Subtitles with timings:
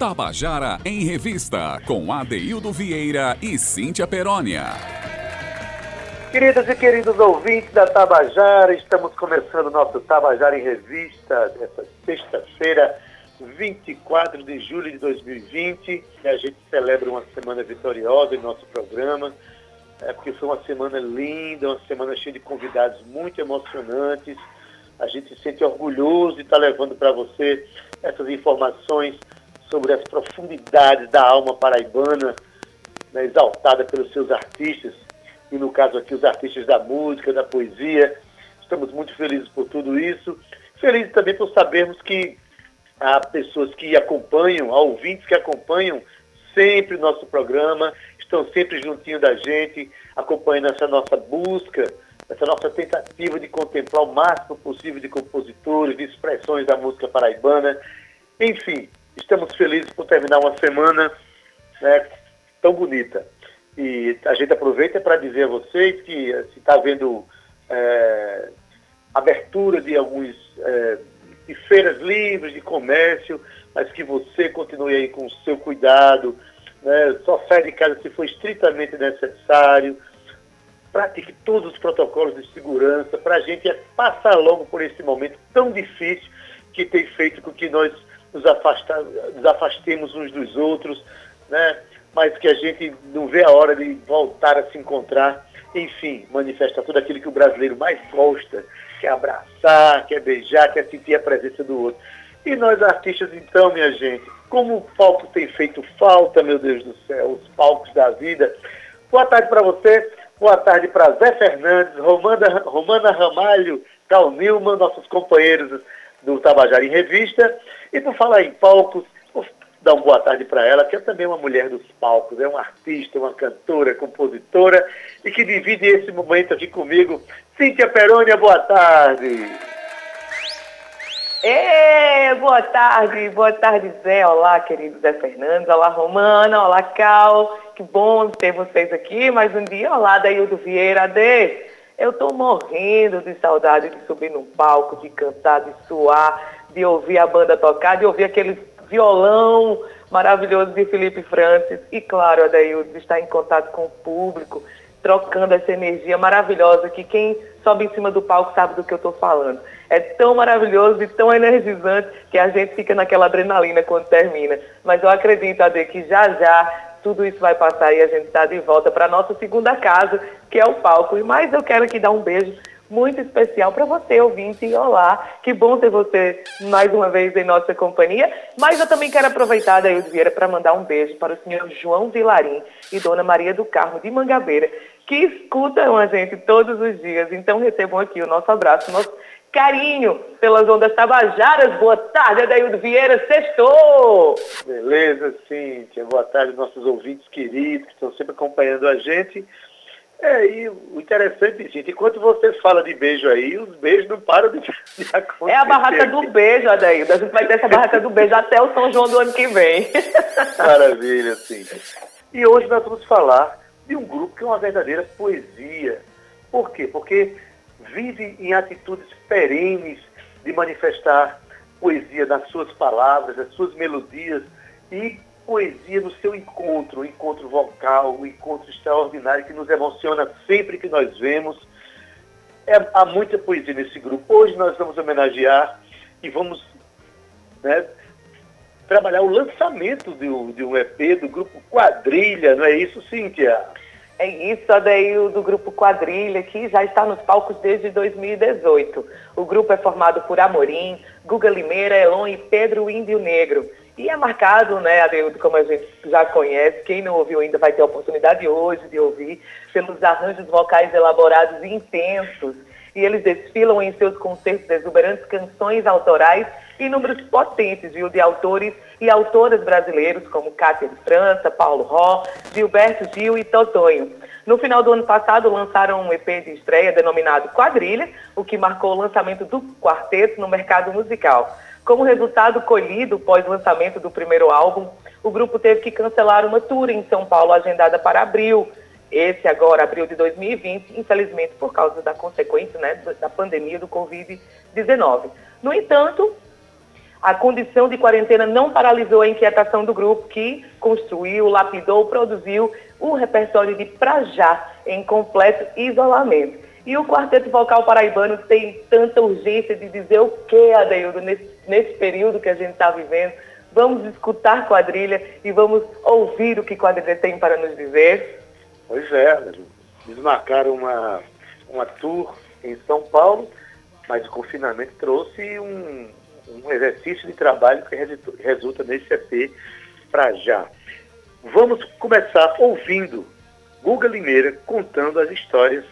[0.00, 4.66] Tabajara em Revista, com Adeildo Vieira e Cíntia Perónia.
[6.30, 12.96] Queridas e queridos ouvintes da Tabajara, estamos começando nosso Tabajara em Revista dessa sexta-feira,
[13.40, 16.04] 24 de julho de 2020.
[16.22, 19.34] E a gente celebra uma semana vitoriosa em nosso programa,
[20.02, 24.36] é porque foi uma semana linda, uma semana cheia de convidados muito emocionantes.
[25.00, 27.66] A gente se sente orgulhoso de estar levando para você
[28.00, 29.18] essas informações
[29.70, 32.34] sobre as profundidades da alma paraibana,
[33.12, 34.94] né, exaltada pelos seus artistas,
[35.50, 38.18] e no caso aqui os artistas da música, da poesia.
[38.60, 40.38] Estamos muito felizes por tudo isso.
[40.76, 42.36] Felizes também por sabermos que
[43.00, 46.02] há pessoas que acompanham, há ouvintes que acompanham
[46.54, 51.84] sempre o nosso programa, estão sempre juntinho da gente, acompanhando essa nossa busca,
[52.28, 57.78] essa nossa tentativa de contemplar o máximo possível de compositores, de expressões da música paraibana.
[58.38, 58.88] Enfim,
[59.18, 61.10] estamos felizes por terminar uma semana
[61.80, 62.06] né,
[62.62, 63.26] tão bonita.
[63.76, 67.24] E a gente aproveita para dizer a vocês que se está havendo
[67.68, 68.48] é,
[69.14, 70.98] abertura de alguns é,
[71.46, 73.40] de feiras livres, de comércio,
[73.74, 76.36] mas que você continue aí com o seu cuidado,
[76.82, 79.96] né, só sai de casa se for estritamente necessário,
[80.92, 83.16] pratique todos os protocolos de segurança.
[83.18, 86.28] Para a gente passar logo por esse momento tão difícil
[86.72, 87.92] que tem feito com que nós
[88.38, 89.02] nos, afasta,
[89.34, 91.02] nos afastemos uns dos outros,
[91.48, 91.78] né?
[92.14, 96.82] mas que a gente não vê a hora de voltar a se encontrar, enfim, manifestar
[96.82, 98.64] tudo aquilo que o brasileiro mais gosta,
[99.00, 102.00] quer abraçar, quer beijar, quer sentir a presença do outro.
[102.46, 106.96] E nós artistas, então, minha gente, como o palco tem feito falta, meu Deus do
[107.06, 108.54] céu, os palcos da vida.
[109.10, 115.06] Boa tarde para você, boa tarde para Zé Fernandes, Romana, Romana Ramalho, Cal Nilman, nossos
[115.08, 115.80] companheiros
[116.22, 117.58] do Tabajara em Revista.
[117.92, 119.44] E por falar em palcos, vou
[119.80, 122.60] dar uma boa tarde para ela, que é também uma mulher dos palcos, é uma
[122.60, 124.86] artista, uma cantora, compositora,
[125.24, 127.22] e que divide esse momento aqui comigo.
[127.56, 129.46] Cíntia Perônia, boa tarde.
[131.42, 134.26] Ei, boa tarde, boa tarde, Zé.
[134.26, 135.68] Olá, querido Zé Fernandes.
[135.68, 136.64] Olá, Romana.
[136.64, 137.56] Olá, Cal.
[137.76, 139.94] Que bom ter vocês aqui mais um dia.
[139.94, 141.04] Olá, Daildo Vieira.
[141.04, 141.68] Adê.
[141.96, 147.18] Eu estou morrendo de saudade de subir no palco, de cantar, de suar, de ouvir
[147.18, 148.56] a banda tocar, de ouvir aquele
[148.88, 151.80] violão maravilhoso de Felipe Francis.
[151.90, 154.62] E claro, Adaildo, de estar em contato com o público,
[155.02, 158.96] trocando essa energia maravilhosa que quem sobe em cima do palco sabe do que eu
[158.96, 159.58] estou falando.
[159.90, 164.56] É tão maravilhoso e tão energizante que a gente fica naquela adrenalina quando termina.
[164.84, 168.46] Mas eu acredito, Ade, que já já tudo isso vai passar e a gente está
[168.46, 171.18] de volta para a nossa segunda casa, que é o palco.
[171.18, 172.54] E mais eu quero aqui dar um beijo
[172.90, 174.74] muito especial para você, ouvinte.
[174.74, 178.32] Olá, que bom ter você mais uma vez em nossa companhia.
[178.58, 182.10] Mas eu também quero aproveitar, Daí Vieira, para mandar um beijo para o senhor João
[182.10, 182.62] Vilarim
[182.92, 184.70] e Dona Maria do Carmo de Mangabeira,
[185.06, 187.30] que escutam a gente todos os dias.
[187.32, 189.12] Então recebam aqui o nosso abraço, nosso
[189.52, 191.78] carinho pelas ondas tabajaras.
[191.78, 194.34] Boa tarde, Adaildo Vieira, sextou!
[194.66, 196.04] Beleza, Cíntia.
[196.04, 199.44] Boa tarde, nossos ouvintes queridos que estão sempre acompanhando a gente.
[200.20, 204.50] É, e o interessante, gente, enquanto você fala de beijo aí, os beijos não param
[204.50, 205.52] de, de acontecer.
[205.52, 207.12] É a barraca do beijo, Adaildo.
[207.12, 209.46] A gente vai ter essa barraca do beijo até o São João do ano que
[209.46, 209.88] vem.
[210.58, 211.78] Maravilha, Cíntia.
[212.34, 216.02] E hoje nós vamos falar de um grupo que é uma verdadeira poesia.
[216.50, 216.88] Por quê?
[216.88, 217.36] Porque
[217.94, 220.00] vive em atitudes perenes
[220.44, 221.40] de manifestar
[221.80, 224.42] poesia nas suas palavras, nas suas melodias
[224.90, 225.18] e
[225.48, 230.90] poesia no seu encontro, o encontro vocal, o encontro extraordinário que nos emociona sempre que
[230.90, 231.58] nós vemos.
[232.66, 234.22] É, há muita poesia nesse grupo.
[234.28, 235.80] Hoje nós vamos homenagear
[236.22, 236.62] e vamos
[237.62, 237.86] né,
[238.86, 243.58] trabalhar o lançamento de um, de um EP do grupo Quadrilha, não é isso, Cíntia?
[244.18, 249.06] É isso, daí do grupo Quadrilha, que já está nos palcos desde 2018.
[249.34, 253.64] O grupo é formado por Amorim, Guga Limeira, Elon e Pedro Índio Negro.
[253.98, 257.72] E é marcado, né, Adeildo, como a gente já conhece, quem não ouviu ainda vai
[257.72, 259.42] ter a oportunidade hoje de ouvir,
[259.72, 262.54] pelos arranjos vocais elaborados e intensos.
[262.94, 266.46] E eles desfilam em seus concertos exuberantes canções autorais
[266.78, 272.22] e números potentes, viu, de autores e autoras brasileiros como Cátia de França, Paulo Ró,
[272.54, 274.12] Gilberto Gil e Totonho.
[274.46, 278.92] No final do ano passado, lançaram um EP de estreia denominado Quadrilha, o que marcou
[278.92, 281.58] o lançamento do quarteto no mercado musical.
[281.88, 284.88] Como resultado colhido pós-lançamento do primeiro álbum,
[285.22, 288.70] o grupo teve que cancelar uma tour em São Paulo agendada para abril,
[289.10, 295.30] esse agora, abril de 2020, infelizmente por causa da consequência né, da pandemia do Covid-19.
[295.62, 296.36] No entanto,
[297.20, 303.12] A condição de quarentena não paralisou a inquietação do grupo, que construiu, lapidou, produziu um
[303.12, 306.67] repertório de Pra Já, em completo isolamento.
[306.88, 311.92] E o Quarteto Vocal Paraibano tem tanta urgência de dizer o que, Adeildo, nesse, nesse
[311.98, 313.34] período que a gente está vivendo.
[313.72, 318.40] Vamos escutar quadrilha e vamos ouvir o que quadrilha tem para nos dizer.
[318.86, 319.38] Pois é,
[320.06, 320.16] eles
[320.72, 321.20] uma,
[321.68, 323.50] uma tour em São Paulo,
[324.08, 326.08] mas o confinamento trouxe um,
[326.48, 327.96] um exercício de trabalho que
[328.42, 329.52] resulta nesse EP
[330.10, 330.64] para já.
[331.52, 333.26] Vamos começar ouvindo
[333.82, 335.84] Guga Limeira contando as histórias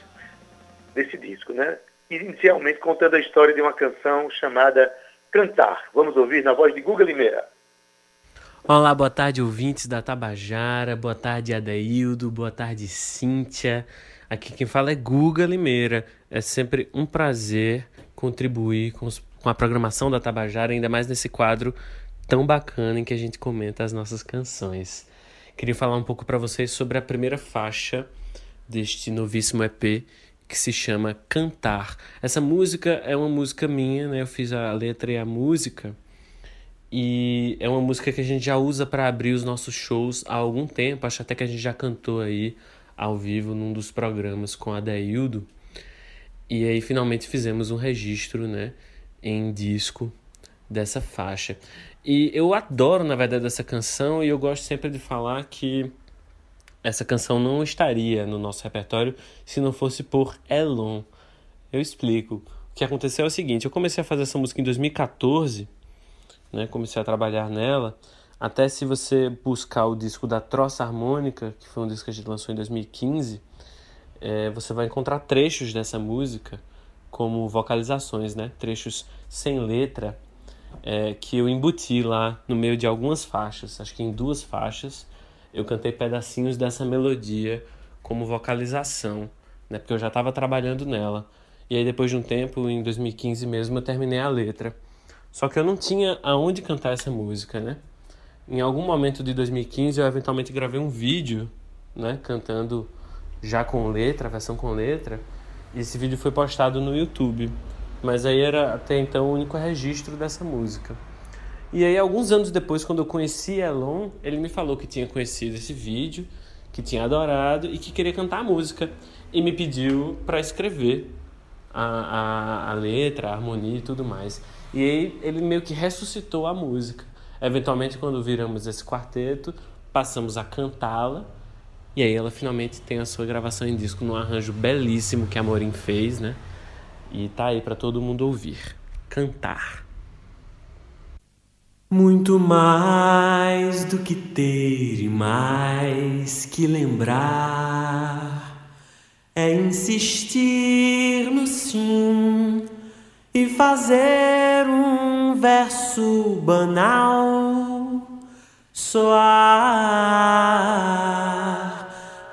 [0.96, 1.78] desse disco, né?
[2.10, 4.93] Inicialmente contando a história de uma canção chamada
[5.31, 5.84] Cantar.
[5.94, 7.46] Vamos ouvir na voz de Guga Limeira.
[8.66, 13.87] Olá, boa tarde, ouvintes da Tabajara, boa tarde, Adaildo, boa tarde, Cíntia.
[14.28, 16.06] Aqui quem fala é Guga Limeira.
[16.31, 21.28] É sempre um prazer contribuir com, os, com a programação da Tabajara, ainda mais nesse
[21.28, 21.75] quadro
[22.26, 25.06] tão bacana em que a gente comenta as nossas canções.
[25.56, 28.06] Queria falar um pouco para vocês sobre a primeira faixa
[28.69, 30.04] deste novíssimo EP
[30.48, 31.96] que se chama Cantar.
[32.22, 34.22] Essa música é uma música minha, né?
[34.22, 35.94] Eu fiz a letra e a música
[36.90, 40.34] e é uma música que a gente já usa para abrir os nossos shows há
[40.34, 41.06] algum tempo.
[41.06, 42.56] Acho até que a gente já cantou aí
[42.96, 45.46] ao vivo num dos programas com a Deildo.
[46.48, 48.72] E aí finalmente fizemos um registro, né,
[49.22, 50.12] em disco
[50.70, 51.58] dessa faixa.
[52.04, 55.90] E eu adoro, na verdade, essa canção e eu gosto sempre de falar que
[56.87, 61.03] essa canção não estaria no nosso repertório se não fosse por Elon.
[61.73, 62.37] Eu explico.
[62.37, 65.69] O que aconteceu é o seguinte, eu comecei a fazer essa música em 2014
[66.53, 66.67] né?
[66.67, 67.99] Comecei a trabalhar nela.
[68.38, 72.15] Até se você buscar o disco da Troça Harmônica, que foi um disco que a
[72.15, 73.41] gente lançou em 2015,
[74.21, 76.61] é, você vai encontrar trechos dessa música
[77.11, 78.53] como vocalizações, né?
[78.59, 80.19] Trechos sem letra
[80.82, 83.81] é, que eu embuti lá no meio de algumas faixas.
[83.81, 85.06] Acho que em duas faixas
[85.56, 87.64] eu cantei pedacinhos dessa melodia
[88.03, 89.31] como vocalização,
[89.70, 89.79] né?
[89.79, 91.26] Porque eu já estava trabalhando nela.
[91.69, 94.76] E aí depois de um tempo, em 2015 mesmo, eu terminei a letra.
[95.32, 97.79] Só que eu não tinha aonde cantar essa música, né?
[98.49, 101.50] Em algum momento de 2015 eu eventualmente gravei um vídeo,
[101.97, 102.88] né, cantando
[103.43, 105.20] já com letra, versão com letra,
[105.75, 107.50] e esse vídeo foi postado no YouTube.
[108.03, 110.94] Mas aí era até então o único registro dessa música.
[111.73, 115.57] E aí alguns anos depois, quando eu conheci Elon, ele me falou que tinha conhecido
[115.57, 116.27] esse vídeo,
[116.73, 118.91] que tinha adorado e que queria cantar a música
[119.33, 121.11] e me pediu para escrever
[121.73, 124.43] a, a, a letra, a harmonia e tudo mais.
[124.73, 127.05] E aí ele meio que ressuscitou a música.
[127.41, 129.55] Eventualmente, quando viramos esse quarteto,
[129.93, 131.25] passamos a cantá-la.
[131.95, 135.43] E aí ela finalmente tem a sua gravação em disco num arranjo belíssimo que a
[135.43, 136.37] Morim fez, né?
[137.11, 138.77] E tá aí para todo mundo ouvir.
[139.09, 139.86] Cantar.
[141.88, 148.73] Muito mais do que ter e mais que lembrar
[149.33, 152.67] é insistir no sim
[153.33, 158.03] e fazer um verso banal
[158.73, 159.06] soar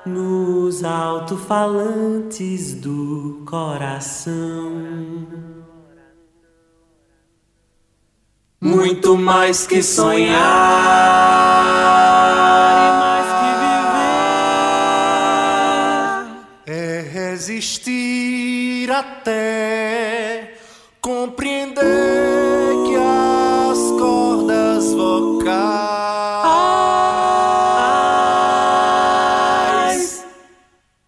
[0.04, 5.43] nos alto-falantes do coração.
[8.64, 10.40] Muito mais que sonhar.
[12.80, 13.50] E mais que
[16.64, 16.78] viver.
[16.78, 20.54] É resistir até
[21.02, 21.82] compreender
[22.86, 25.74] que as cordas vocais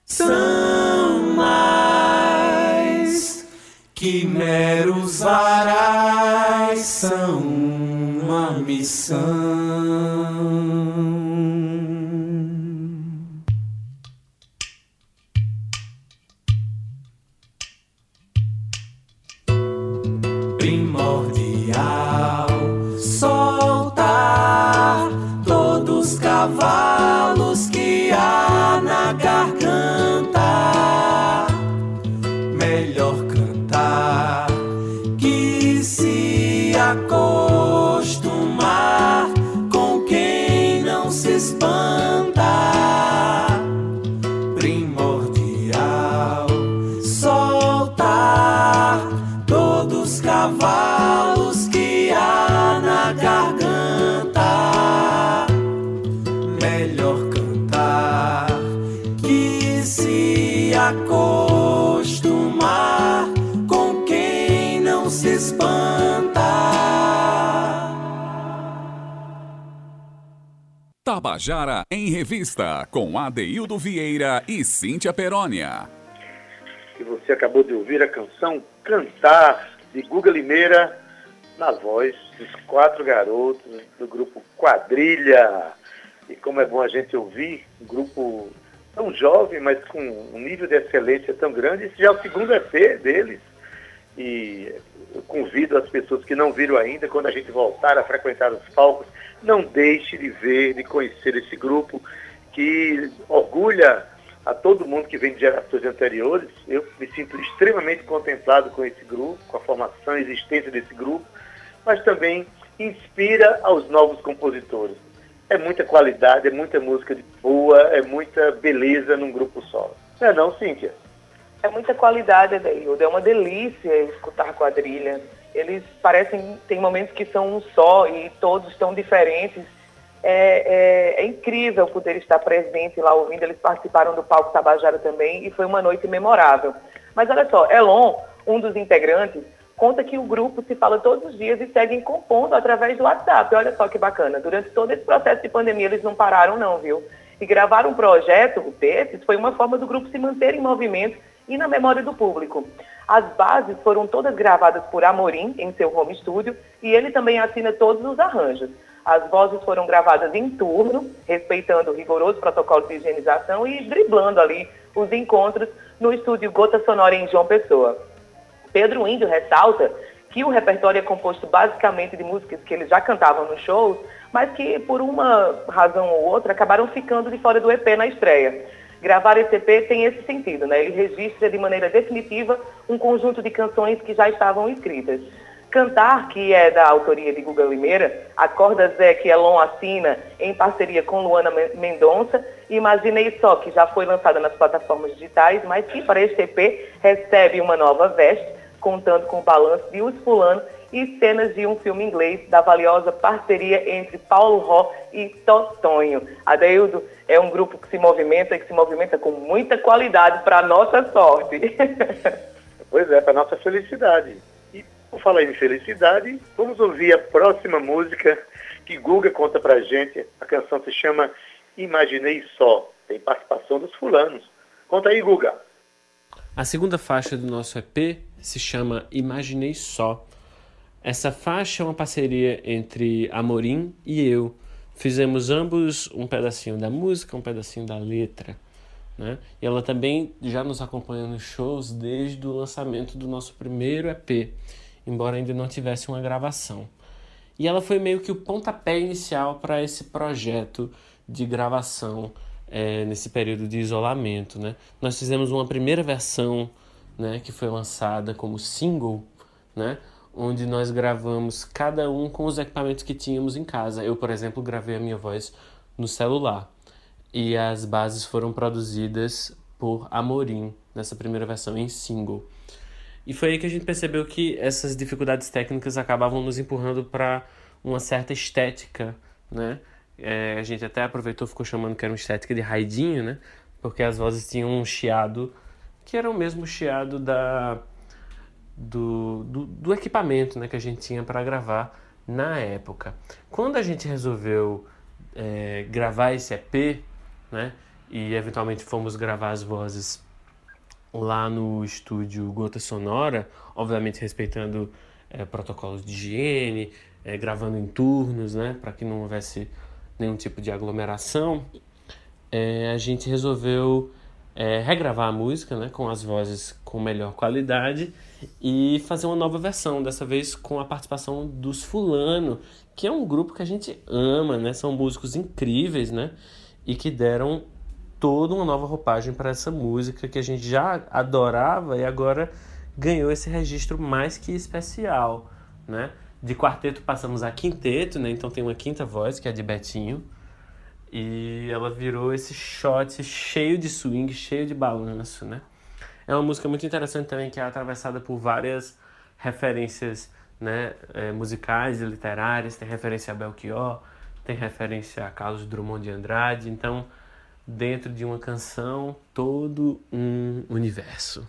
[0.04, 2.36] são mais
[3.94, 7.45] que meros varais, são
[8.87, 9.45] uma
[71.37, 75.87] Tabajara em Revista, com Adeildo Vieira e Cíntia Perónia.
[76.99, 80.99] E você acabou de ouvir a canção Cantar, de Guga Limeira,
[81.59, 85.73] na voz dos quatro garotos do grupo Quadrilha.
[86.26, 88.50] E como é bom a gente ouvir, um grupo
[88.95, 91.85] tão jovem, mas com um nível de excelência tão grande.
[91.85, 93.40] Esse já é o segundo EP deles.
[94.16, 94.75] E
[95.26, 99.06] convido as pessoas que não viram ainda, quando a gente voltar a frequentar os palcos,
[99.42, 102.02] não deixe de ver, de conhecer esse grupo
[102.52, 104.06] que orgulha
[104.46, 106.49] a todo mundo que vem de gerações anteriores.
[106.66, 111.26] Eu me sinto extremamente contemplado com esse grupo, com a formação e existência desse grupo,
[111.85, 112.46] mas também
[112.78, 114.96] inspira aos novos compositores.
[115.49, 119.94] É muita qualidade, é muita música boa, é muita beleza num grupo só.
[120.20, 120.94] Não é não, Cíntia?
[121.62, 123.02] É muita qualidade, Adaildo.
[123.02, 125.20] É uma delícia escutar quadrilha.
[125.54, 129.64] Eles parecem, tem momentos que são um só e todos estão diferentes.
[130.22, 133.42] É, é, é, incrível poder estar presente lá ouvindo.
[133.42, 136.75] Eles participaram do Palco Tabajara também e foi uma noite memorável.
[137.14, 139.42] Mas olha só, Elon, um dos integrantes,
[139.76, 143.54] conta que o grupo se fala todos os dias e seguem compondo através do WhatsApp.
[143.54, 144.40] Olha só que bacana.
[144.40, 147.02] Durante todo esse processo de pandemia, eles não pararam, não, viu?
[147.40, 151.56] E gravar um projeto desses foi uma forma do grupo se manter em movimento e
[151.56, 152.66] na memória do público.
[153.06, 157.72] As bases foram todas gravadas por Amorim em seu home studio e ele também assina
[157.72, 158.70] todos os arranjos.
[159.04, 164.68] As vozes foram gravadas em turno, respeitando o rigoroso protocolo de higienização e driblando ali
[164.96, 165.68] os encontros
[166.00, 167.96] no estúdio Gota Sonora em João Pessoa.
[168.72, 169.92] Pedro Índio ressalta
[170.30, 173.96] que o repertório é composto basicamente de músicas que eles já cantavam nos shows,
[174.32, 178.66] mas que por uma razão ou outra acabaram ficando de fora do EP na estreia.
[179.06, 180.84] Gravar esse EP tem esse sentido, né?
[180.84, 182.58] Ele registra de maneira definitiva
[182.88, 185.20] um conjunto de canções que já estavam escritas.
[185.70, 191.04] Cantar, que é da autoria de Guga Limeira, Acorda Zé, que Elon assina em parceria
[191.04, 196.20] com Luana Mendonça, Imaginei Só, que já foi lançada nas plataformas digitais, mas que para
[196.20, 201.54] este EP recebe uma nova veste, contando com o balanço de Os Fulano e cenas
[201.54, 206.22] de um filme inglês da valiosa parceria entre Paulo Ró e Totonho.
[206.44, 210.59] Adeildo é um grupo que se movimenta e que se movimenta com muita qualidade para
[210.59, 211.59] a nossa sorte.
[212.90, 214.37] pois é, para a nossa felicidade.
[214.73, 218.38] E por falar em felicidade, vamos ouvir a próxima música
[218.85, 220.25] que Guga conta pra gente.
[220.40, 221.30] A canção se chama
[221.76, 222.90] Imaginei Só.
[223.09, 224.49] Tem participação dos fulanos.
[224.88, 225.54] Conta aí, Guga.
[226.54, 230.26] A segunda faixa do nosso EP se chama Imaginei Só.
[231.02, 234.54] Essa faixa é uma parceria entre Amorim e eu.
[234.96, 238.56] Fizemos ambos um pedacinho da música, um pedacinho da letra.
[239.16, 239.38] Né?
[239.60, 244.52] E ela também já nos acompanha nos shows desde o lançamento do nosso primeiro EP,
[245.06, 246.88] embora ainda não tivesse uma gravação.
[247.58, 250.90] E ela foi meio que o pontapé inicial para esse projeto
[251.28, 252.32] de gravação
[252.66, 254.58] é, nesse período de isolamento.
[254.58, 254.76] Né?
[255.00, 256.70] Nós fizemos uma primeira versão
[257.18, 259.24] né, que foi lançada como single,
[259.74, 259.98] né,
[260.37, 264.05] onde nós gravamos cada um com os equipamentos que tínhamos em casa.
[264.05, 265.55] Eu, por exemplo, gravei a minha voz
[265.97, 266.71] no celular
[267.33, 272.47] e as bases foram produzidas por Amorim nessa primeira versão em single.
[273.26, 277.45] E foi aí que a gente percebeu que essas dificuldades técnicas acabavam nos empurrando para
[277.83, 279.16] uma certa estética,
[279.50, 279.81] né?
[280.19, 283.38] É, a gente até aproveitou, ficou chamando que era uma estética de raidinho, né?
[283.83, 285.52] Porque as vozes tinham um chiado
[286.05, 287.83] que era o mesmo chiado da
[288.76, 293.14] do, do, do equipamento né, que a gente tinha para gravar na época.
[293.50, 294.87] Quando a gente resolveu
[295.35, 297.02] é, gravar esse EP,
[297.50, 297.73] né,
[298.11, 300.23] e eventualmente fomos gravar as vozes
[301.12, 304.92] lá no estúdio Gota Sonora, obviamente respeitando
[305.30, 306.92] é, protocolos de higiene,
[307.25, 309.68] é, gravando em turnos, né, para que não houvesse
[310.18, 311.64] nenhum tipo de aglomeração,
[312.52, 314.12] é, a gente resolveu
[314.54, 318.12] é, regravar a música né, com as vozes com melhor qualidade
[318.61, 322.61] e fazer uma nova versão, dessa vez com a participação dos Fulano,
[322.95, 324.73] que é um grupo que a gente ama, né?
[324.73, 326.33] São músicos incríveis, né?
[326.87, 327.64] E que deram
[328.19, 332.50] toda uma nova roupagem para essa música que a gente já adorava e agora
[332.97, 335.50] ganhou esse registro mais que especial,
[335.87, 336.11] né?
[336.43, 338.31] De quarteto passamos a quinteto, né?
[338.31, 340.25] Então tem uma quinta voz, que é a de Betinho,
[341.12, 345.61] e ela virou esse shot cheio de swing, cheio de balanço, né?
[346.26, 348.99] É uma música muito interessante também que é atravessada por várias
[349.38, 350.30] referências
[350.61, 352.76] né, é, musicais e literárias.
[352.76, 354.02] Tem referência a Belchior,
[354.45, 356.68] tem referência a Carlos Drummond de Andrade.
[356.68, 357.06] Então,
[357.66, 361.47] dentro de uma canção, todo um universo.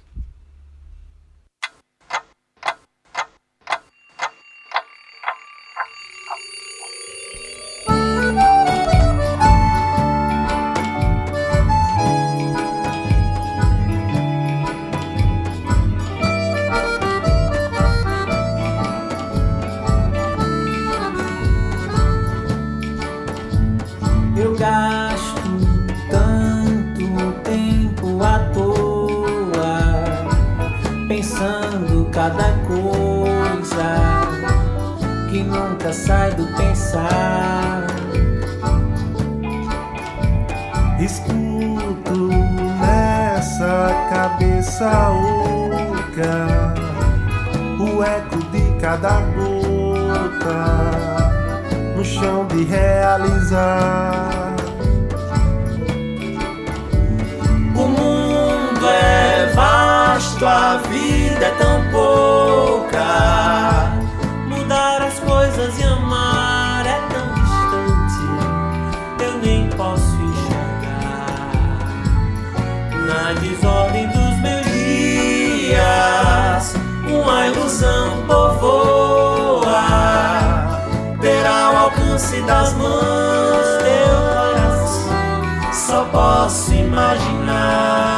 [44.38, 46.74] Cabeça oca
[47.79, 50.62] o eco de cada gota
[51.96, 54.56] no chão de realizar.
[57.75, 63.66] O mundo é vasto, a vida é tão pouca.
[82.47, 85.73] Das mãos teu coração.
[85.73, 88.16] Só posso imaginar.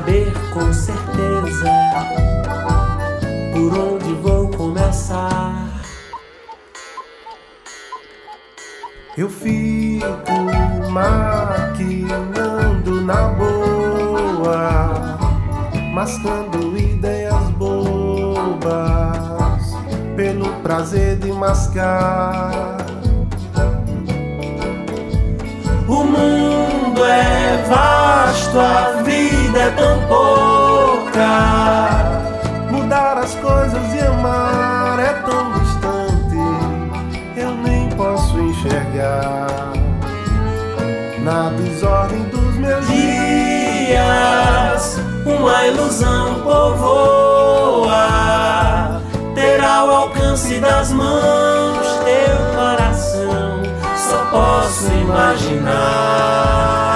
[0.00, 1.70] Saber com certeza
[3.52, 5.68] por onde vou começar.
[9.18, 10.00] Eu fico
[10.90, 12.22] maquinando
[13.02, 15.18] na boa,
[15.92, 18.70] mascando ideias bobas,
[20.16, 22.78] pelo prazer de mascar.
[25.86, 26.04] O
[27.00, 32.20] mundo é vasto, a vida é tão pouca.
[32.70, 36.36] Mudar as coisas e amar é tão distante,
[37.36, 39.48] eu nem posso enxergar.
[41.20, 48.10] Na desordem dos meus dias, uma ilusão povoa.
[49.34, 53.62] Terá o alcance das mãos teu coração
[53.96, 56.89] só posso imaginar.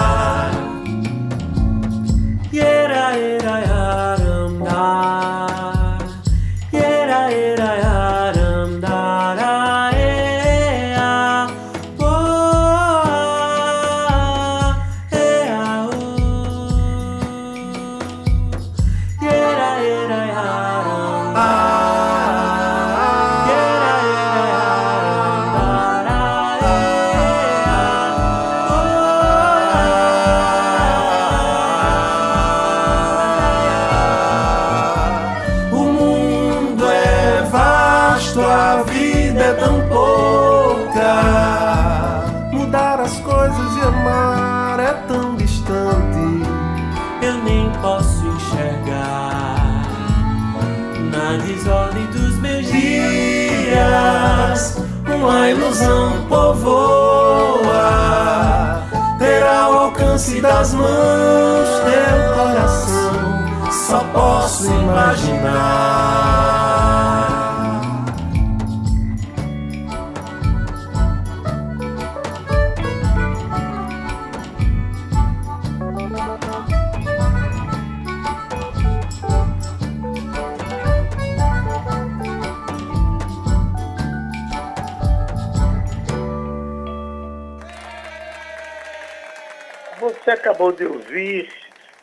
[90.24, 91.50] Você acabou de ouvir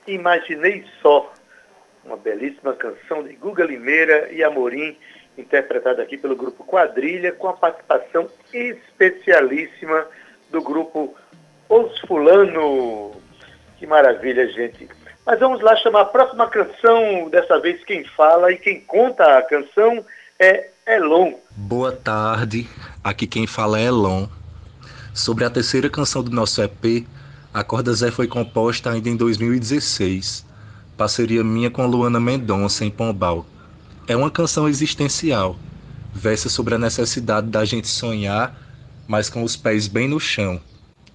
[0.06, 1.31] Imaginei Só,
[2.32, 4.96] belíssima canção de Guga Limeira e Amorim,
[5.38, 10.06] interpretada aqui pelo grupo Quadrilha, com a participação especialíssima
[10.50, 11.14] do grupo
[11.68, 13.12] Os Fulano.
[13.78, 14.88] Que maravilha, gente.
[15.26, 19.42] Mas vamos lá chamar a próxima canção, dessa vez quem fala e quem conta a
[19.42, 20.04] canção
[20.40, 21.34] é Elon.
[21.52, 22.68] Boa tarde,
[23.04, 24.28] aqui quem fala é Elon.
[25.14, 27.06] Sobre a terceira canção do nosso EP,
[27.54, 30.46] a Corda Zé foi composta ainda em 2016,
[30.98, 33.46] parceria minha com a Luana Mendonça em Pombal.
[34.08, 35.58] É uma canção existencial,
[36.14, 38.60] versa sobre a necessidade da gente sonhar,
[39.08, 40.60] mas com os pés bem no chão.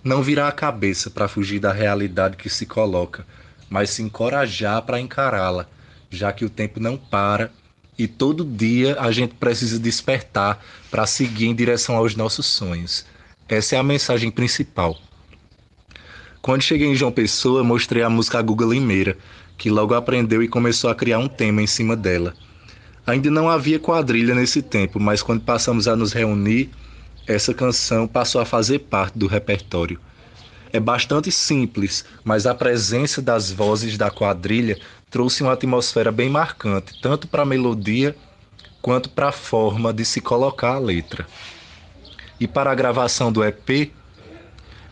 [0.03, 3.27] Não virar a cabeça para fugir da realidade que se coloca,
[3.69, 5.67] mas se encorajar para encará-la,
[6.11, 7.51] já que o tempo não para
[7.99, 13.07] e todo dia a gente precisa despertar para seguir em direção aos nossos sonhos.
[13.49, 14.99] Essa é a mensagem principal.
[16.43, 19.17] Quando cheguei em João Pessoa, mostrei a música a Guga Limeira,
[19.57, 22.35] que logo aprendeu e começou a criar um tema em cima dela.
[23.07, 26.71] Ainda não havia quadrilha nesse tempo, mas quando passamos a nos reunir,
[27.27, 29.99] essa canção passou a fazer parte do repertório.
[30.73, 34.79] É bastante simples, mas a presença das vozes da quadrilha
[35.11, 38.14] trouxe uma atmosfera bem marcante, tanto para a melodia
[38.83, 41.27] quanto para a forma de se colocar a letra.
[42.38, 43.90] E para a gravação do EP,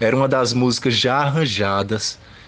[0.01, 2.19] era uma das músicas já arranjadas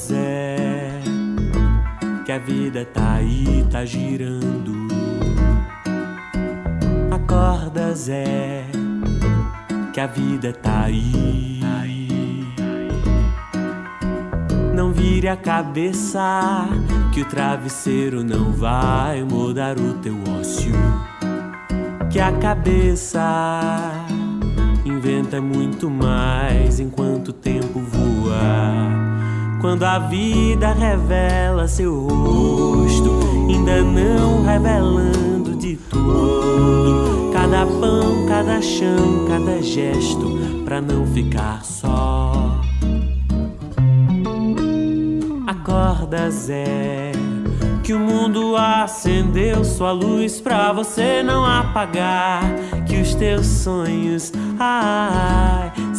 [0.00, 0.98] Zé,
[2.24, 4.88] que a vida tá aí, tá girando.
[7.10, 8.64] Acorda Zé,
[9.92, 11.60] que a vida tá aí.
[14.74, 16.66] Não vire a cabeça,
[17.12, 20.72] que o travesseiro não vai mudar o teu ócio.
[22.10, 23.20] Que a cabeça
[24.86, 29.19] inventa muito mais enquanto o tempo voa.
[29.60, 37.30] Quando a vida revela seu rosto, ainda não revelando de tudo.
[37.32, 42.60] Cada pão, cada chão, cada gesto, pra não ficar só.
[45.46, 47.12] Acorda, Zé
[47.90, 52.44] que o mundo acendeu sua luz pra você não apagar.
[52.86, 55.72] Que os teus sonhos, ai,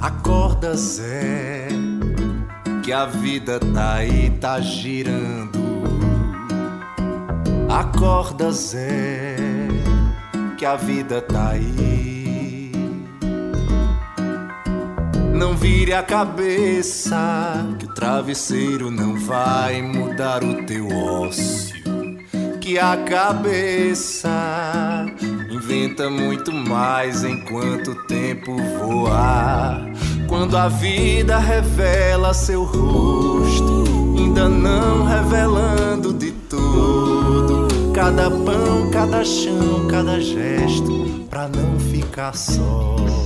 [0.00, 1.68] Acorda Zé
[2.82, 5.58] que a vida tá aí tá girando
[7.68, 9.36] Acorda Zé
[10.56, 12.15] que a vida tá aí
[15.36, 21.76] Não vire a cabeça, que o travesseiro não vai mudar o teu ócio.
[22.58, 24.30] Que a cabeça
[25.50, 29.86] inventa muito mais enquanto o tempo voa.
[30.26, 33.84] Quando a vida revela seu rosto,
[34.16, 37.68] ainda não revelando de tudo.
[37.92, 43.25] Cada pão, cada chão, cada gesto, pra não ficar só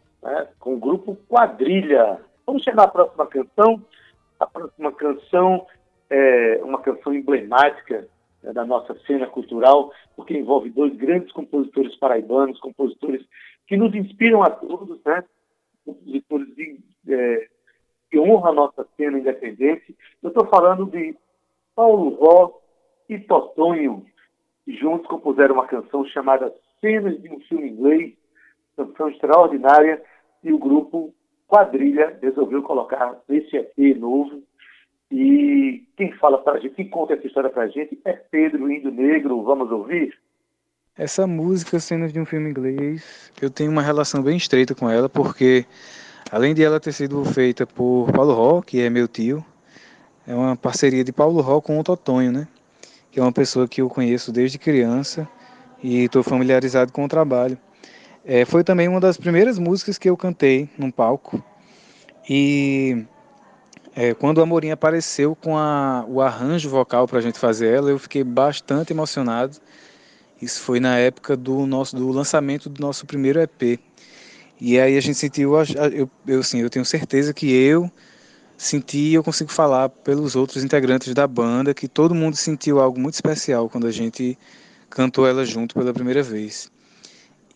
[0.21, 2.19] né, com o grupo Quadrilha.
[2.45, 3.85] Vamos chegar à próxima canção.
[4.39, 5.65] A próxima canção
[6.09, 8.07] é uma canção emblemática
[8.43, 13.25] né, da nossa cena cultural, porque envolve dois grandes compositores paraibanos, compositores
[13.67, 15.23] que nos inspiram a todos, né?
[15.85, 17.47] compositores de, é,
[18.09, 19.95] que honram a nossa cena independente.
[20.21, 21.15] Eu estou falando de
[21.75, 22.59] Paulo Ró
[23.07, 24.05] e Totonho,
[24.65, 28.13] que juntos compuseram uma canção chamada Cenas de um Filme Inglês,
[28.75, 30.01] canção extraordinária
[30.43, 31.13] e o grupo
[31.47, 34.41] Quadrilha resolveu colocar esse EP novo.
[35.11, 38.71] E quem fala para a gente, quem conta essa história para a gente é Pedro
[38.71, 39.43] Indo Negro.
[39.43, 40.17] Vamos ouvir?
[40.97, 45.09] Essa música, Cenas de um Filme Inglês, eu tenho uma relação bem estreita com ela,
[45.09, 45.65] porque
[46.31, 49.43] além de ela ter sido feita por Paulo Ró, que é meu tio,
[50.27, 52.47] é uma parceria de Paulo Ró com o Totonho, né?
[53.11, 55.27] Que é uma pessoa que eu conheço desde criança
[55.83, 57.57] e estou familiarizado com o trabalho.
[58.23, 61.43] É, foi também uma das primeiras músicas que eu cantei num palco.
[62.29, 63.05] E
[63.95, 67.89] É, quando a Amorim apareceu com a, o arranjo vocal para a gente fazer ela,
[67.91, 69.57] eu fiquei bastante emocionado.
[70.41, 73.79] Isso foi na época do nosso do lançamento do nosso primeiro EP.
[74.59, 75.53] E aí a gente sentiu,
[75.93, 77.91] eu, eu, assim, eu tenho certeza que eu
[78.57, 83.15] senti, eu consigo falar pelos outros integrantes da banda, que todo mundo sentiu algo muito
[83.15, 84.37] especial quando a gente
[84.89, 86.71] cantou ela junto pela primeira vez.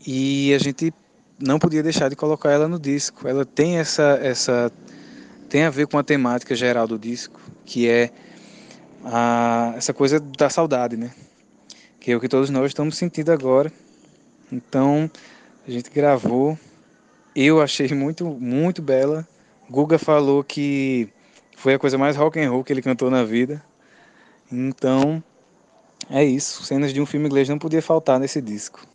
[0.06, 0.94] E a gente
[1.40, 3.28] não podia deixar de colocar ela no disco.
[3.28, 4.72] Ela tem essa essa
[5.50, 8.12] tem a ver com a temática geral do disco, que é
[9.04, 11.12] a, essa coisa da saudade, né?
[12.00, 13.72] Que é o que todos nós estamos sentindo agora.
[14.52, 15.10] Então,
[15.68, 16.58] a gente gravou.
[17.36, 19.28] Eu achei muito, muito bela.
[19.70, 21.10] Guga falou que
[21.56, 23.64] foi a coisa mais rock and roll que ele cantou na vida.
[24.52, 25.24] Então,
[26.10, 26.64] é isso.
[26.64, 28.86] Cenas de um filme inglês não podia faltar nesse disco.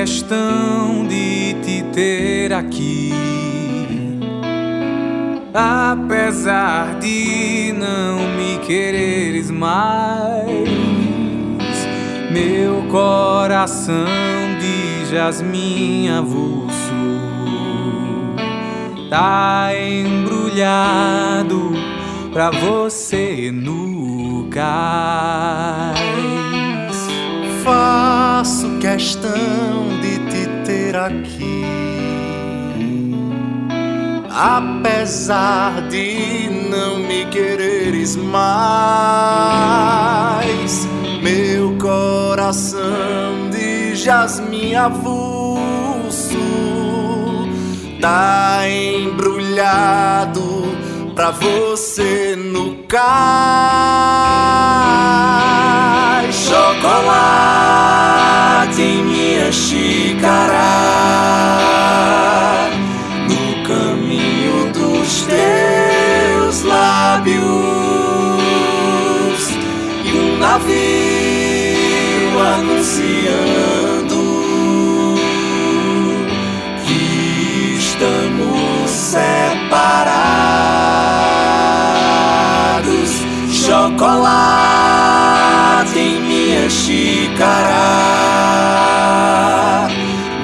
[0.00, 3.12] Questão de te ter aqui.
[5.52, 10.68] Apesar de não me quereres mais,
[12.30, 14.06] meu coração
[14.60, 16.68] de jasmim avulso
[19.10, 21.72] tá embrulhado
[22.32, 26.27] pra você no cais
[27.68, 31.64] faço questão de te ter aqui.
[34.30, 38.48] Apesar de não me quereres mais,
[41.22, 46.38] meu coração de jasmim avulso
[48.00, 50.40] tá embrulhado
[51.14, 54.37] pra você no cais.
[56.80, 60.70] Chocolate minha xícara,
[63.28, 67.42] no caminho dos teus lábios,
[70.04, 70.70] e um navio
[72.56, 73.67] anunciando
[87.38, 87.86] xícara,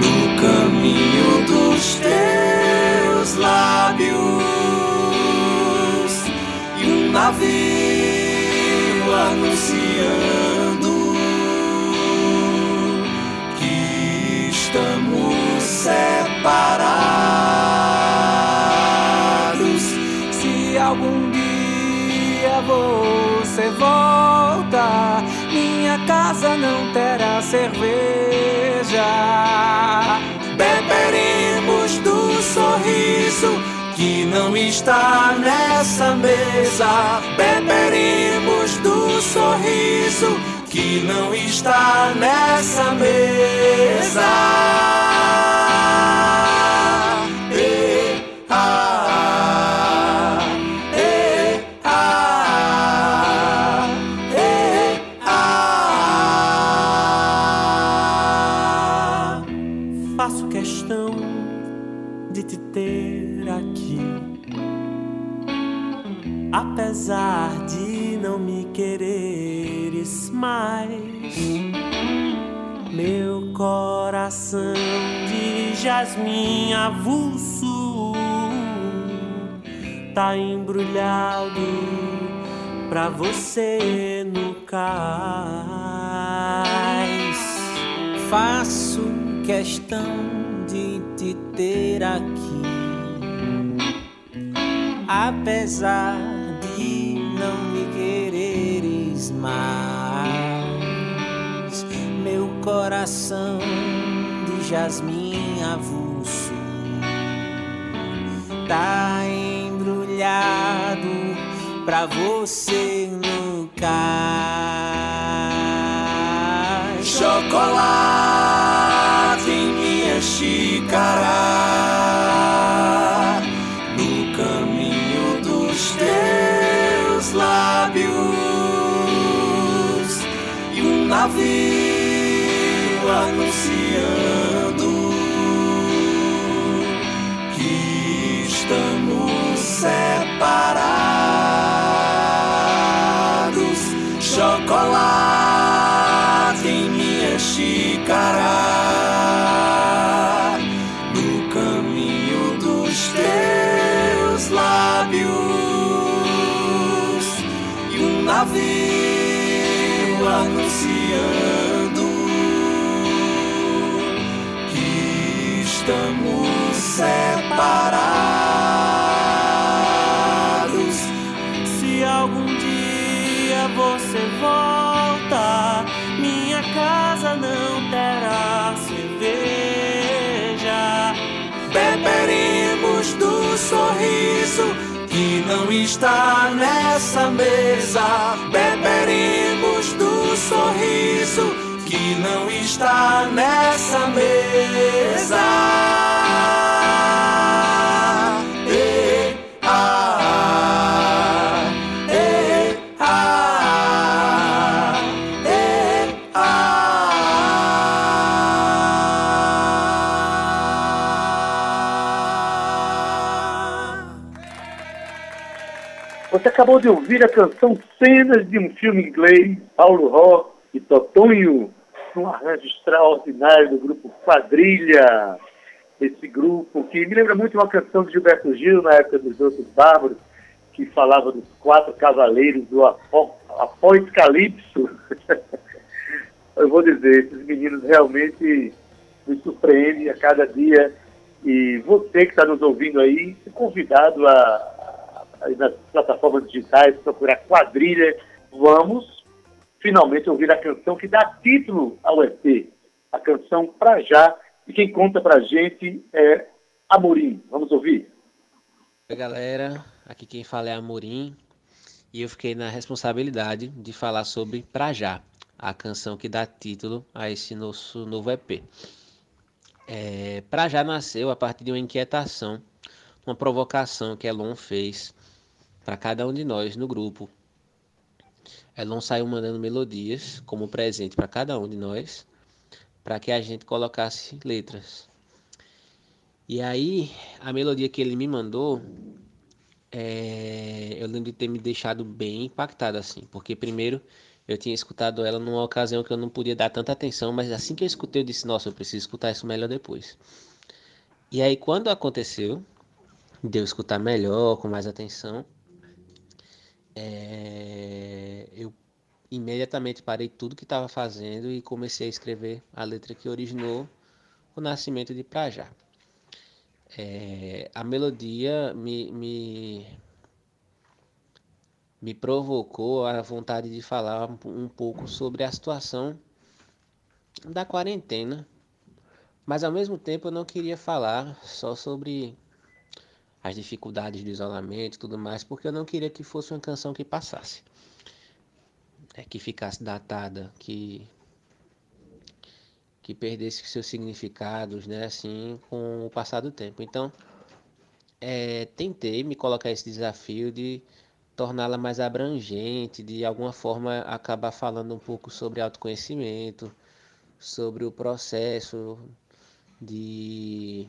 [0.00, 4.14] no caminho dos teus lábios,
[6.78, 7.52] e um navio
[9.33, 10.92] anunciando
[13.59, 16.54] que estamos separados.
[20.30, 24.43] Se algum dia você volta,
[27.55, 29.11] cerveja.
[30.57, 33.53] Beberemos do sorriso
[33.95, 37.21] que não está nessa mesa.
[37.37, 40.37] Beberemos do sorriso
[40.69, 43.75] que não está nessa mesa.
[66.94, 71.37] Apesar de não me quereres mais.
[72.92, 74.74] Meu coração
[75.26, 78.12] de jasmim avulso
[80.14, 81.50] tá embrulhado
[82.88, 84.94] pra você no cais.
[88.30, 89.02] Faço
[89.44, 90.14] questão
[90.68, 92.62] de te ter aqui,
[95.09, 96.34] apesar
[97.38, 100.25] não me quereres mais.
[102.23, 103.59] Meu coração
[104.47, 106.53] de jasmim avulso
[108.66, 111.09] tá embrulhado
[111.85, 113.94] pra você no cais.
[117.07, 117.94] Chocolate
[119.51, 121.43] em minha xícara,
[131.33, 131.74] e
[185.25, 188.37] que não está nessa mesa.
[188.53, 191.55] Beberemos do sorriso
[191.87, 195.74] que não está nessa mesa.
[216.44, 221.72] Você acabou de ouvir a canção Cenas de um Filme Inglês, Paulo Ró e Totonho,
[222.14, 225.38] num arranjo extraordinário do grupo Quadrilha.
[225.98, 229.66] Esse grupo que me lembra muito uma canção de Gilberto Gil, na época dos Outros
[229.68, 230.18] Bárbaros,
[230.74, 234.04] que falava dos quatro cavaleiros do após.
[236.57, 238.70] Eu vou dizer, esses meninos realmente
[239.26, 240.94] me surpreendem a cada dia.
[241.42, 244.74] E você que está nos ouvindo aí, convidado a,
[245.57, 248.16] nas plataformas digitais, procurar quadrilha.
[248.50, 249.24] Vamos
[249.80, 252.72] finalmente ouvir a canção que dá título ao EP,
[253.12, 254.35] a canção Pra Já,
[254.66, 256.46] e quem conta pra gente é
[256.88, 257.42] Amorim.
[257.50, 258.11] Vamos ouvir?
[259.11, 259.85] Oi, galera.
[260.07, 261.37] Aqui quem fala é Amorim.
[262.12, 265.20] E eu fiquei na responsabilidade de falar sobre Pra Já,
[265.59, 268.62] a canção que dá título a esse nosso novo EP.
[269.87, 272.62] É, pra Já nasceu a partir de uma inquietação,
[273.26, 275.14] uma provocação que Elon fez
[275.85, 277.29] para cada um de nós no grupo.
[278.77, 282.27] Elon saiu mandando melodias como presente para cada um de nós,
[283.03, 285.09] para que a gente colocasse letras.
[286.49, 288.83] E aí, a melodia que ele me mandou,
[289.92, 290.97] é...
[290.99, 294.01] eu lembro de ter me deixado bem impactado assim, porque primeiro
[294.47, 297.75] eu tinha escutado ela numa ocasião que eu não podia dar tanta atenção, mas assim
[297.75, 300.18] que eu escutei, eu disse: Nossa, eu preciso escutar isso melhor depois.
[301.33, 302.62] E aí, quando aconteceu,
[303.42, 305.44] de eu escutar melhor, com mais atenção,
[306.96, 308.72] é, eu
[309.30, 313.88] imediatamente parei tudo que estava fazendo e comecei a escrever a letra que originou
[314.54, 315.70] o nascimento de Prajá.
[316.96, 319.87] É, a melodia me, me,
[322.00, 326.16] me provocou a vontade de falar um pouco sobre a situação
[327.44, 328.46] da quarentena,
[329.44, 332.38] mas ao mesmo tempo eu não queria falar só sobre
[333.44, 336.94] as dificuldades do isolamento e tudo mais, porque eu não queria que fosse uma canção
[336.94, 337.62] que passasse.
[339.14, 341.07] É, que ficasse datada, que
[343.02, 346.83] que perdesse seus significados, né, assim, com o passar do tempo.
[346.83, 347.12] Então,
[348.18, 350.83] é, tentei me colocar esse desafio de
[351.37, 356.74] torná-la mais abrangente, de alguma forma acabar falando um pouco sobre autoconhecimento,
[357.38, 358.98] sobre o processo
[359.78, 360.88] de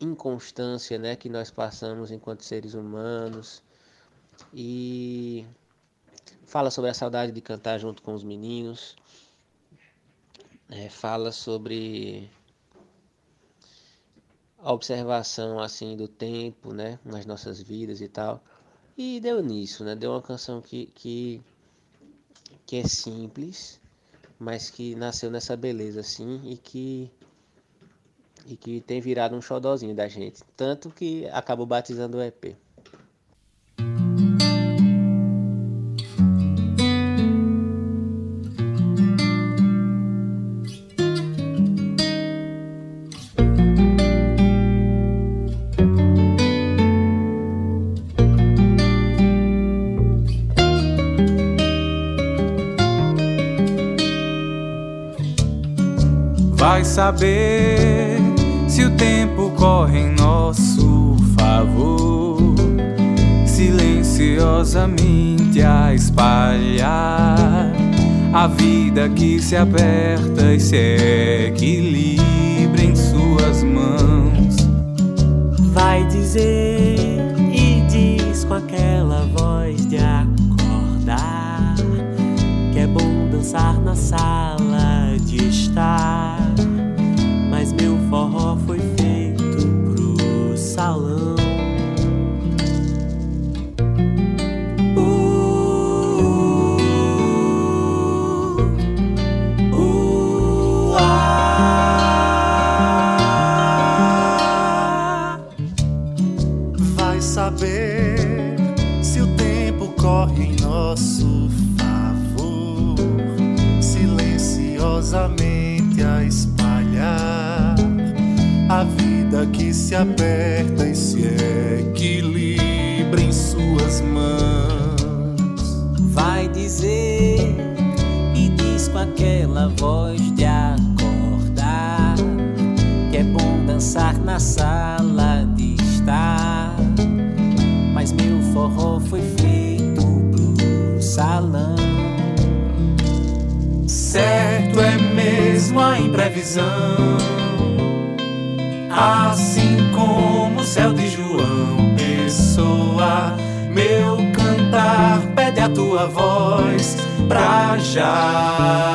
[0.00, 3.62] inconstância né, que nós passamos enquanto seres humanos.
[4.52, 5.46] E
[6.46, 8.96] fala sobre a saudade de cantar junto com os meninos.
[10.70, 12.30] É, fala sobre
[14.58, 18.42] a observação assim do tempo, né, nas nossas vidas e tal.
[18.96, 19.94] E deu nisso, né?
[19.94, 21.40] Deu uma canção que, que,
[22.66, 23.80] que é simples,
[24.38, 27.10] mas que nasceu nessa beleza assim e que
[28.48, 32.56] e que tem virado um xodózinho da gente, tanto que acabou batizando o EP.
[56.98, 57.77] Saber
[64.64, 67.72] silenciosamente a espalhar
[68.32, 74.56] a vida que se aperta e se equilibra em suas mãos.
[75.72, 77.18] Vai dizer
[77.52, 81.74] e diz com aquela voz de acordar
[82.72, 86.38] que é bom dançar na sala de estar
[87.80, 88.77] meu forró foi
[129.66, 132.14] voz de acordar
[133.10, 136.76] que é bom dançar na sala de estar.
[137.92, 141.74] Mas meu forró foi feito pro salão.
[143.86, 146.64] Certo é mesmo a imprevisão.
[148.90, 153.34] Assim como o céu de João Pessoa,
[153.74, 158.88] meu cantar pede a tua voz pra já.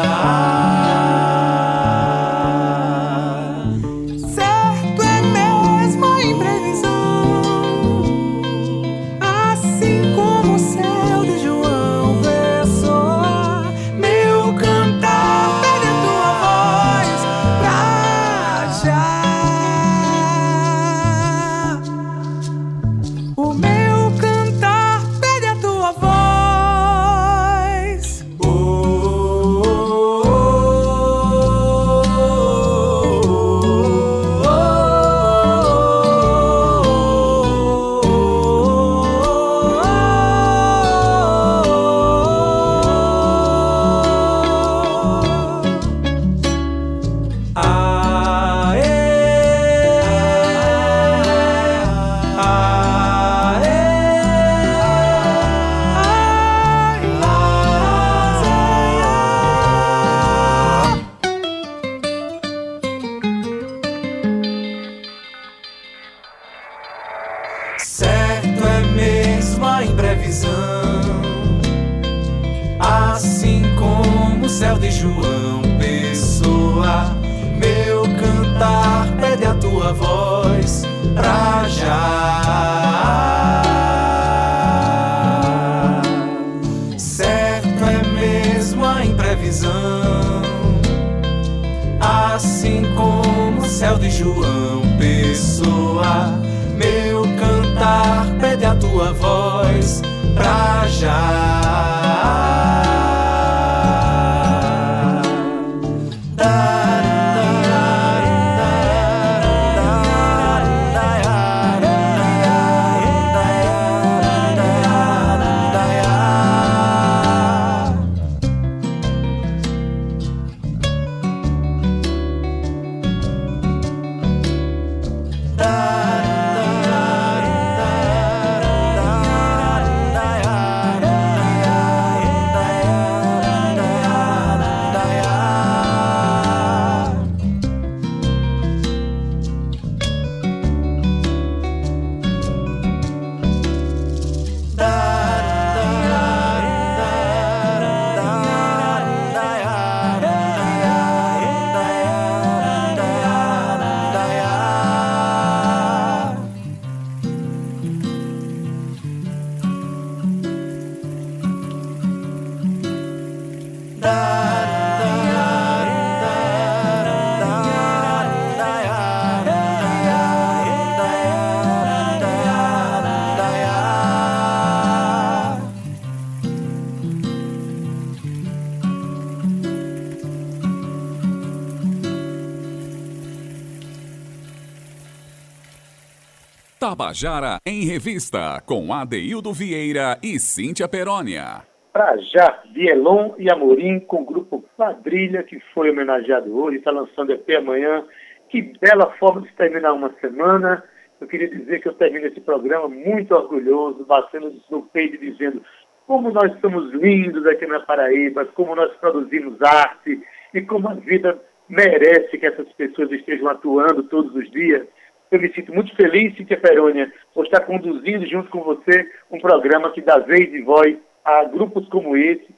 [186.84, 191.62] Tabajara em Revista, com Adeildo Vieira e Cíntia Perónia.
[191.94, 197.32] Pra já, Vielon e Amorim com o grupo Quadrilha, que foi homenageado hoje, está lançando
[197.32, 198.04] EP amanhã.
[198.50, 200.84] Que bela forma de terminar uma semana.
[201.22, 205.64] Eu queria dizer que eu termino esse programa muito orgulhoso, batendo no peito e dizendo
[206.06, 210.22] como nós somos lindos aqui na Paraíba, como nós produzimos arte
[210.54, 214.86] e como a vida merece que essas pessoas estejam atuando todos os dias.
[215.34, 219.92] Eu me sinto muito feliz, Cíntia Perônia, por estar conduzindo junto com você um programa
[219.92, 222.54] que dá vez e voz a grupos como esse,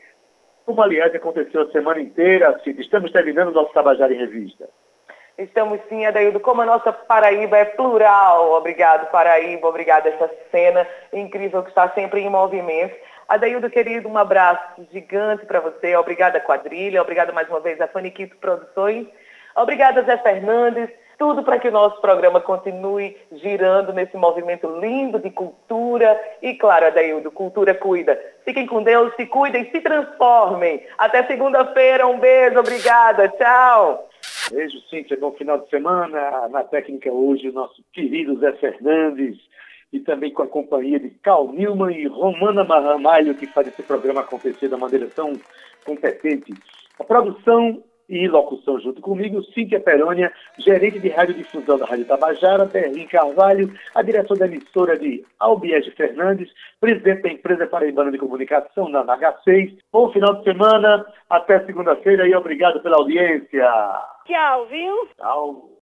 [0.66, 2.82] como aliás aconteceu a semana inteira, Cíntia.
[2.82, 4.68] Estamos terminando o nosso Tabajara em Revista.
[5.38, 6.42] Estamos sim, Adaildo.
[6.42, 8.52] Como a nossa Paraíba é plural.
[8.52, 9.70] Obrigado, Paraíba.
[9.70, 12.94] Obrigado essa cena incrível que está sempre em movimento.
[13.30, 15.96] Adaildo, querido, um abraço gigante para você.
[15.96, 17.02] Obrigada, quadrilha.
[17.02, 19.08] Obrigada mais uma vez a Faniquito Produções.
[19.56, 20.90] Obrigada, Zé Fernandes.
[21.18, 26.20] Tudo para que o nosso programa continue girando nesse movimento lindo de cultura.
[26.42, 28.20] E, claro, Adaildo, cultura cuida.
[28.44, 30.86] Fiquem com Deus, se cuidem, se transformem.
[30.98, 32.06] Até segunda-feira.
[32.06, 33.30] Um beijo, obrigada.
[33.30, 34.10] Tchau.
[34.52, 35.18] Beijo, Cíntia.
[35.18, 36.50] Bom final de semana.
[36.50, 39.38] Na técnica hoje, o nosso querido Zé Fernandes.
[39.94, 44.22] E também com a companhia de Cal Newman e Romana Ramalho, que faz esse programa
[44.22, 45.32] acontecer da maneira tão
[45.86, 46.54] competente.
[47.00, 53.08] A produção e locução junto comigo, Cíntia Perônia, gerente de radiodifusão da Rádio Tabajara, Berlim
[53.08, 56.50] Carvalho, a direção da emissora de Albiege Fernandes,
[56.80, 59.78] presidente da empresa Paraibana de Comunicação, na NH6.
[59.92, 63.68] Bom final de semana, até segunda-feira e obrigado pela audiência.
[64.26, 65.08] Tchau, viu?
[65.18, 65.70] Tchau.